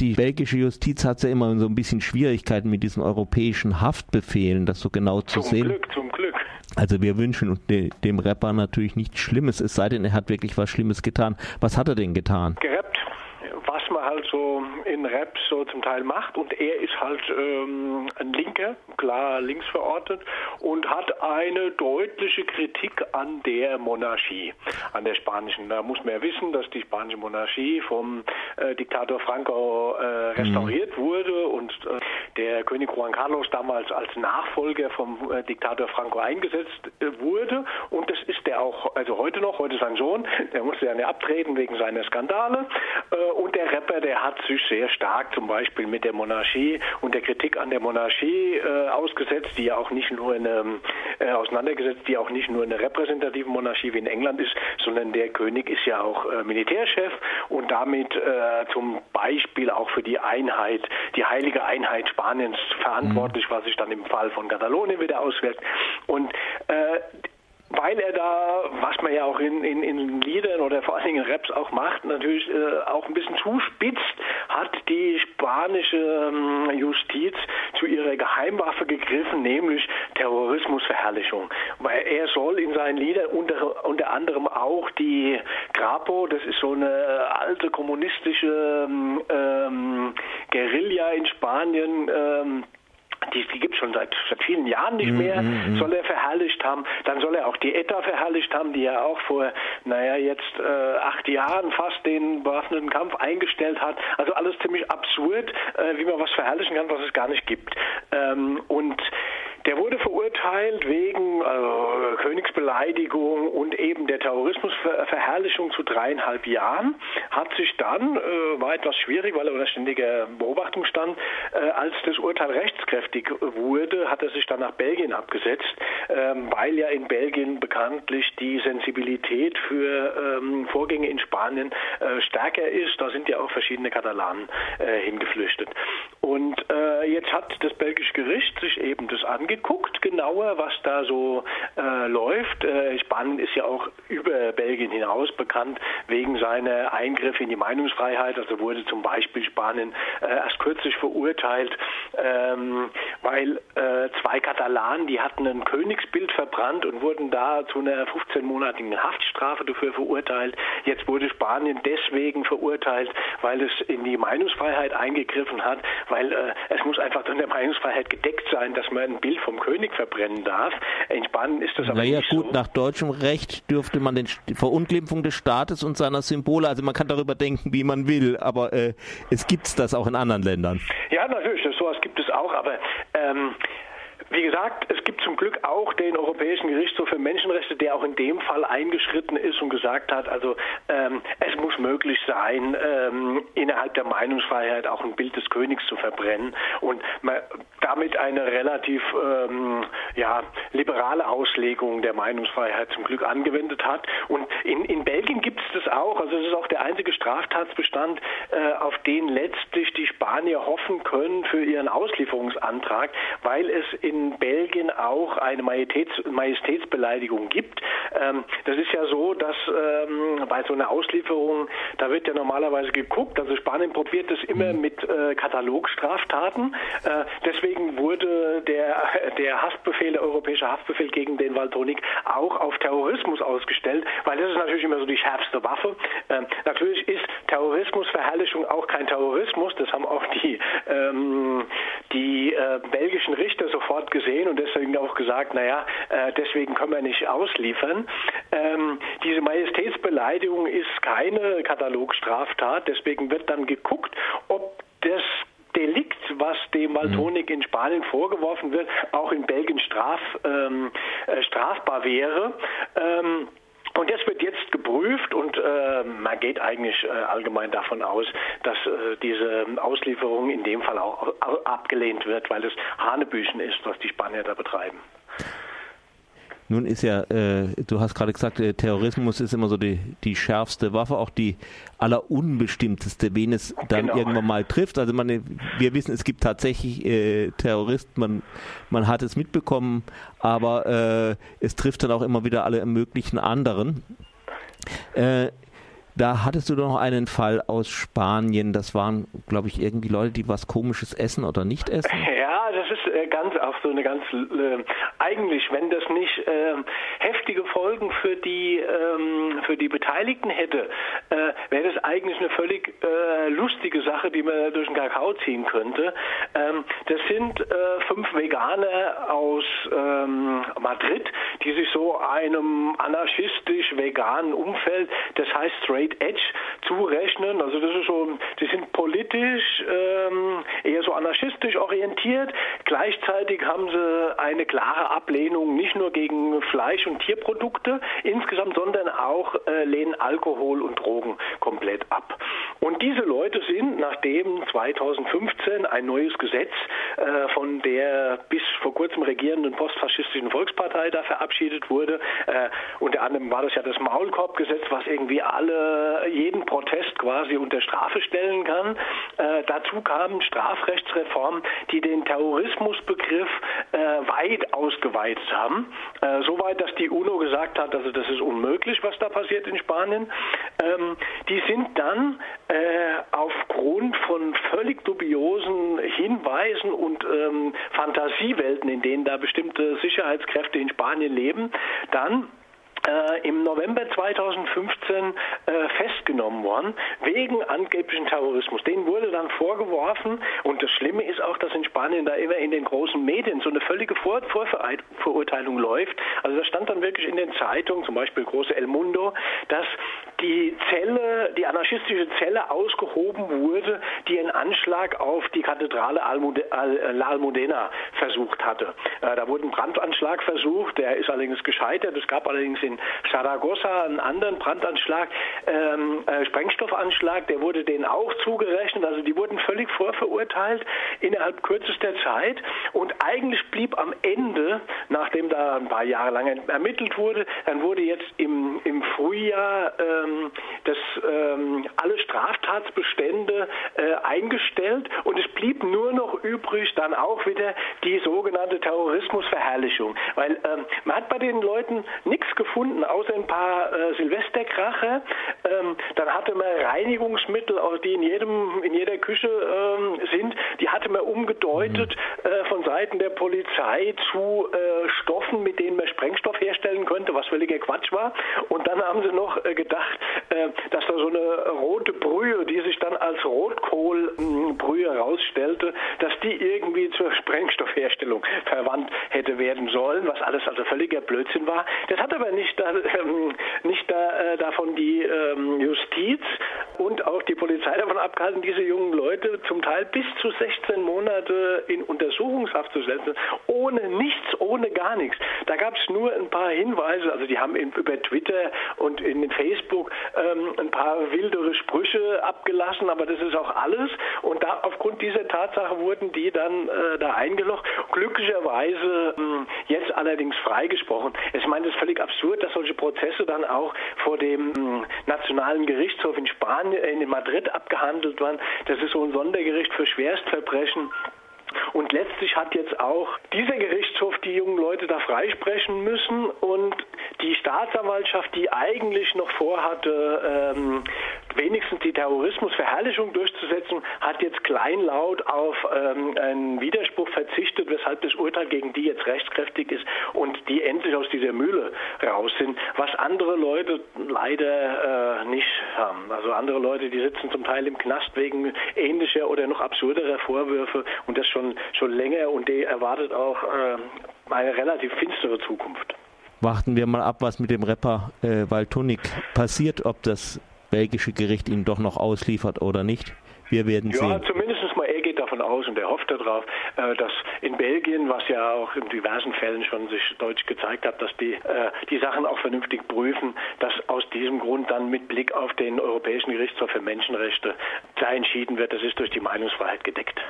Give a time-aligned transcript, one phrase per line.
[0.00, 4.80] Die belgische Justiz hat ja immer so ein bisschen Schwierigkeiten mit diesen europäischen Haftbefehlen, das
[4.80, 5.62] so genau zu zum sehen.
[5.62, 6.34] Zum Glück, zum Glück.
[6.74, 10.68] Also wir wünschen dem Rapper natürlich nichts Schlimmes, es sei denn, er hat wirklich was
[10.68, 11.36] Schlimmes getan.
[11.60, 12.56] Was hat er denn getan?
[12.60, 12.95] Gerappt
[13.86, 18.08] was man halt so in Raps so zum Teil macht und er ist halt ähm,
[18.18, 20.20] ein Linker, klar links verortet
[20.60, 24.54] und hat eine deutliche Kritik an der Monarchie,
[24.92, 25.68] an der spanischen.
[25.68, 28.24] Da muss man ja wissen, dass die spanische Monarchie vom
[28.56, 30.06] äh, Diktator Franco äh,
[30.40, 31.02] restauriert mhm.
[31.02, 32.00] wurde und äh,
[32.36, 38.10] der König Juan Carlos damals als Nachfolger vom äh, Diktator Franco eingesetzt äh, wurde und
[38.10, 41.56] das ist der auch, also heute noch, heute sein Sohn, der musste ja nicht abtreten
[41.56, 42.66] wegen seiner Skandale
[43.10, 47.14] äh, und der Rapper, der hat sich sehr stark zum Beispiel mit der Monarchie und
[47.14, 50.80] der Kritik an der Monarchie äh, ausgesetzt, die ja auch nicht nur eine,
[51.18, 55.28] äh, auseinandergesetzt, die auch nicht nur eine repräsentative Monarchie wie in England ist, sondern der
[55.28, 57.12] König ist ja auch äh, Militärchef
[57.50, 60.82] und damit äh, zum Beispiel auch für die Einheit,
[61.14, 63.54] die heilige Einheit Spaniens verantwortlich, mhm.
[63.54, 65.60] was sich dann im Fall von Katalonien wieder auswirkt.
[66.06, 66.32] Und
[66.68, 67.00] äh,
[67.76, 71.24] weil er da, was man ja auch in, in, in Liedern oder vor allen Dingen
[71.24, 74.00] in Raps auch macht, natürlich äh, auch ein bisschen zuspitzt,
[74.48, 77.34] hat die spanische ähm, Justiz
[77.78, 81.50] zu ihrer Geheimwaffe gegriffen, nämlich Terrorismusverherrlichung.
[81.80, 85.38] Weil er soll in seinen Liedern unter, unter anderem auch die
[85.74, 88.88] Grapo, das ist so eine alte kommunistische
[89.28, 90.14] ähm,
[90.50, 92.64] Guerilla in Spanien, ähm,
[93.36, 96.04] die, die gibt es schon seit, seit vielen Jahren nicht mehr, mm, mm, soll er
[96.04, 96.84] verherrlicht haben.
[97.04, 99.52] Dann soll er auch die ETA verherrlicht haben, die ja auch vor,
[99.84, 103.96] naja, jetzt äh, acht Jahren fast den bewaffneten Kampf eingestellt hat.
[104.16, 107.74] Also alles ziemlich absurd, äh, wie man was verherrlichen kann, was es gar nicht gibt.
[108.12, 109.00] Ähm, und
[109.66, 116.94] der wurde verurteilt wegen äh, Königsbeleidigung und eben der Terrorismusverherrlichung zu dreieinhalb Jahren,
[117.30, 121.18] hat sich dann, äh, war etwas schwierig, weil er unter ständiger Beobachtung stand,
[121.52, 125.74] äh, als das Urteil rechtskräftig wurde, hat er sich dann nach Belgien abgesetzt,
[126.08, 132.68] ähm, weil ja in Belgien bekanntlich die Sensibilität für ähm, Vorgänge in Spanien äh, stärker
[132.68, 133.00] ist.
[133.00, 134.48] Da sind ja auch verschiedene Katalanen
[134.78, 135.68] äh, hingeflüchtet.
[136.26, 141.04] Und äh, jetzt hat das belgische Gericht sich eben das angeguckt geguckt, genauer, was da
[141.04, 141.44] so
[141.76, 142.64] äh, läuft.
[142.64, 145.78] Äh, Spanien ist ja auch über Belgien hinaus bekannt
[146.08, 148.38] wegen seiner Eingriffe in die Meinungsfreiheit.
[148.38, 151.76] Also wurde zum Beispiel Spanien äh, erst kürzlich verurteilt,
[152.16, 152.90] ähm,
[153.26, 158.96] weil äh, zwei Katalanen, die hatten ein Königsbild verbrannt und wurden da zu einer 15-monatigen
[158.96, 160.54] Haftstrafe dafür verurteilt.
[160.84, 163.10] Jetzt wurde Spanien deswegen verurteilt,
[163.42, 168.08] weil es in die Meinungsfreiheit eingegriffen hat, weil äh, es muss einfach von der Meinungsfreiheit
[168.10, 170.72] gedeckt sein, dass man ein Bild vom König verbrennen darf.
[171.08, 172.52] In Spanien ist das aber naja, nicht gut, so.
[172.52, 176.94] nach deutschem Recht dürfte man den, die Verunglimpfung des Staates und seiner Symbole, also man
[176.94, 178.94] kann darüber denken, wie man will, aber äh,
[179.30, 180.80] es gibt das auch in anderen Ländern.
[181.10, 182.78] Ja, natürlich, sowas gibt es auch, aber
[183.16, 183.54] ähm,
[184.30, 188.16] wie gesagt, es gibt zum Glück auch den Europäischen Gerichtshof für Menschenrechte, der auch in
[188.16, 190.56] dem Fall eingeschritten ist und gesagt hat, also
[190.88, 195.96] ähm, es muss möglich sein, ähm, innerhalb der Meinungsfreiheit auch ein Bild des Königs zu
[195.96, 197.00] verbrennen und
[197.80, 199.84] damit eine relativ ähm,
[200.16, 204.06] ja, liberale Auslegung der Meinungsfreiheit zum Glück angewendet hat.
[204.28, 208.20] Und in, in Belgien gibt es das auch, also es ist auch der einzige Straftatsbestand,
[208.50, 213.10] äh, auf den letztlich die Spanier hoffen können für ihren Auslieferungsantrag,
[213.42, 217.80] weil es in in Belgien auch eine Majestäts Majestätsbeleidigung gibt.
[218.20, 221.68] Ähm, das ist ja so, dass ähm, bei so einer Auslieferung,
[221.98, 224.80] da wird ja normalerweise geguckt, also Spanien probiert es immer mhm.
[224.80, 226.74] mit äh, Katalogstraftaten.
[227.04, 228.96] Äh, deswegen wurde der,
[229.38, 234.56] der Haftbefehl, der europäische Haftbefehl gegen den Waldonik auch auf Terrorismus ausgestellt, weil das ist
[234.56, 235.96] natürlich immer so die schärfste Waffe.
[236.28, 241.64] Äh, natürlich ist Terrorismusverherrlichung auch kein Terrorismus, das haben auch die, ähm,
[242.12, 246.92] die äh, belgischen Richter sofort dort gesehen und deswegen auch gesagt, naja, äh, deswegen können
[246.92, 248.06] wir nicht ausliefern.
[248.52, 254.14] Ähm, diese Majestätsbeleidigung ist keine Katalogstraftat, deswegen wird dann geguckt,
[254.48, 255.22] ob das
[255.74, 260.90] Delikt, was dem Maltonik in Spanien vorgeworfen wird, auch in Belgien straf, ähm,
[261.26, 262.54] äh, strafbar wäre.
[262.96, 263.48] Ähm,
[263.96, 268.26] und das wird jetzt geprüft und äh, man geht eigentlich äh, allgemein davon aus,
[268.62, 271.34] dass äh, diese Auslieferung in dem Fall auch
[271.64, 274.98] abgelehnt wird, weil es Hanebüchen ist, was die Spanier da betreiben.
[276.68, 280.34] Nun ist ja, äh, du hast gerade gesagt, äh, Terrorismus ist immer so die, die
[280.34, 281.56] schärfste Waffe, auch die
[281.98, 284.16] allerunbestimmteste, wen es dann genau.
[284.16, 284.98] irgendwann mal trifft.
[284.98, 288.42] Also man, wir wissen, es gibt tatsächlich äh, Terroristen, man,
[288.90, 290.02] man hat es mitbekommen,
[290.40, 294.02] aber äh, es trifft dann auch immer wieder alle möglichen anderen.
[295.14, 295.50] Äh,
[296.18, 298.72] Da hattest du doch noch einen Fall aus Spanien.
[298.72, 302.10] Das waren, glaube ich, irgendwie Leute, die was Komisches essen oder nicht essen.
[302.88, 304.84] Das ist äh, ganz auch so eine ganz äh,
[305.18, 306.74] eigentlich, wenn das nicht äh,
[307.18, 310.88] heftige Folgen für die ähm, für die Beteiligten hätte,
[311.30, 312.94] äh, wäre das eigentlich eine völlig
[313.48, 316.14] lustige Sache, die man durch den Kakao ziehen könnte.
[316.54, 317.64] Ähm, das sind
[318.08, 321.30] fünf Veganer aus ähm, Madrid,
[321.64, 326.42] die sich so einem anarchistisch-veganen Umfeld, das heißt Straight Edge,
[326.86, 327.60] zurechnen.
[327.62, 332.52] Also das ist so, die sind politisch ähm, eher so anarchistisch orientiert.
[332.84, 339.54] Gleichzeitig haben sie eine klare Ablehnung nicht nur gegen Fleisch- und Tierprodukte insgesamt, sondern auch
[339.66, 342.38] äh, lehnen Alkohol und Drogen komplett ab.
[342.80, 346.70] Und diese Leute sind, nachdem 2015 ein neues Gesetz
[347.16, 352.68] äh, von der bis vor kurzem regierenden postfaschistischen Volkspartei da verabschiedet wurde, äh,
[353.00, 358.20] unter anderem war das ja das Maulkorbgesetz, was irgendwie alle, jeden Protest quasi unter Strafe
[358.22, 358.96] stellen kann.
[359.38, 363.48] Äh, dazu kamen Strafrechtsreformen, die den Terrorismusbegriff
[363.92, 365.92] äh, weit ausgeweitet haben.
[366.20, 369.78] Äh, Soweit, dass die UNO gesagt hat, also das ist unmöglich, was da passiert in
[369.78, 370.30] Spanien.
[370.82, 371.16] Ähm,
[371.48, 372.74] die sind dann äh,
[373.32, 381.34] aufgrund von völlig dubiosen Hinweisen und ähm, Fantasiewelten, in denen da bestimmte Sicherheitskräfte in Spanien
[381.34, 381.72] leben,
[382.12, 382.48] dann
[383.06, 385.34] äh, im November 2015
[385.66, 388.82] äh, festgenommen worden wegen angeblichen Terrorismus.
[388.84, 392.70] Denen wurde dann vorgeworfen und das Schlimme ist auch, dass in Spanien da immer in
[392.70, 396.16] den großen Medien so eine völlige Vor Vorverurteilung läuft.
[396.42, 399.32] Also da stand dann wirklich in den Zeitungen, zum Beispiel große El Mundo,
[399.68, 399.86] dass
[400.40, 406.20] die Zelle, die anarchistische Zelle ausgehoben wurde, die einen Anschlag auf die Kathedrale
[407.12, 408.94] La Almudena versucht hatte.
[409.20, 412.16] Äh, da wurde ein Brandanschlag versucht, der ist allerdings gescheitert.
[412.16, 412.98] Es gab allerdings in
[413.30, 415.28] Saragossa einen anderen Brandanschlag,
[415.66, 419.04] ähm, äh, Sprengstoffanschlag, der wurde denen auch zugerechnet.
[419.04, 420.84] Also die wurden völlig vorverurteilt
[421.20, 422.62] innerhalb kürzester Zeit.
[422.92, 428.02] Und eigentlich blieb am Ende, nachdem da ein paar Jahre lang ermittelt wurde, dann wurde
[428.02, 429.92] jetzt im, im Frühjahr
[430.26, 430.50] ähm,
[430.84, 430.96] das,
[431.28, 437.74] ähm, alle Straftatsbestände äh, eingestellt und es blieb nur noch übrig dann auch wieder
[438.04, 440.14] die sogenannte Terrorismusverherrlichung.
[440.34, 445.22] Weil ähm, man hat bei den Leuten nichts gefunden, außer ein paar äh, Silvesterkracher.
[445.64, 450.54] Ähm, dann hatte man Reinigungsmittel, die in jedem in jeder Küche ähm, sind.
[450.80, 452.50] Die hatte man umgedeutet mhm.
[452.50, 457.46] äh, von Seiten der Polizei zu äh, Stoffen, mit denen man Sprengstoff herstellen könnte, was
[457.46, 458.32] völliger Quatsch war.
[458.68, 460.15] Und dann haben sie noch äh, gedacht,
[460.90, 467.10] dass da so eine rote Brühe, die sich dann als Rotkohlbrühe herausstellte, dass die irgendwie
[467.10, 471.84] zur Sprengstoffherstellung verwandt hätte werden sollen, was alles also völliger Blödsinn war.
[472.08, 476.40] Das hat aber nicht, da, ähm, nicht da, äh, davon die ähm, Justiz
[476.98, 481.84] und auch die Polizei davon abgehalten, diese jungen Leute zum Teil bis zu 16 Monate
[481.88, 483.34] in Untersuchungshaft zu setzen,
[483.66, 485.36] ohne nichts, ohne gar nichts.
[485.66, 490.05] Da gab es nur ein paar Hinweise, also die haben über Twitter und in Facebook
[490.36, 494.10] ähm, ein paar wildere Sprüche abgelassen, aber das ist auch alles.
[494.42, 497.84] Und da aufgrund dieser Tatsache wurden die dann äh, da eingelocht.
[498.12, 501.32] Glücklicherweise ähm, jetzt allerdings freigesprochen.
[501.52, 503.94] Ich meine, das ist völlig absurd, dass solche Prozesse dann auch
[504.24, 508.58] vor dem ähm, Nationalen Gerichtshof in Spanien, äh, in Madrid abgehandelt waren.
[508.86, 511.10] Das ist so ein Sondergericht für Schwerstverbrechen.
[511.92, 516.94] Und letztlich hat jetzt auch dieser Gerichtshof die jungen Leute da freisprechen müssen und
[517.42, 521.04] die Staatsanwaltschaft, die eigentlich noch vorhatte, ähm,
[521.54, 528.66] wenigstens die Terrorismusverherrlichung durchzusetzen, hat jetzt kleinlaut auf ähm, einen Widerspruch verzichtet, weshalb das Urteil
[528.66, 533.56] gegen die jetzt rechtskräftig ist und die endlich aus dieser Mühle raus sind, was andere
[533.56, 535.65] Leute leider äh, nicht
[536.08, 536.30] haben.
[536.30, 541.04] Also andere Leute, die sitzen zum Teil im Knast wegen ähnlicher oder noch absurderer Vorwürfe
[541.26, 543.96] und das schon, schon länger und die erwartet auch äh,
[544.52, 546.14] eine relativ finstere Zukunft
[546.60, 549.20] warten wir mal ab, was mit dem Rapper äh, Valtunik
[549.54, 550.60] passiert, ob das
[550.90, 553.34] belgische Gericht ihn doch noch ausliefert oder nicht.
[553.68, 554.30] Wir werden ja, sehen.
[554.30, 556.64] Ja, zumindest mal er geht davon aus und er hofft darauf,
[556.96, 561.22] äh, dass in Belgien, was ja auch in diversen Fällen schon sich deutsch gezeigt hat,
[561.22, 565.52] dass die äh, die Sachen auch vernünftig prüfen, dass aus diesem Grund dann mit Blick
[565.52, 567.74] auf den Europäischen Gerichtshof für Menschenrechte
[568.16, 570.40] klar entschieden wird, das ist durch die Meinungsfreiheit gedeckt.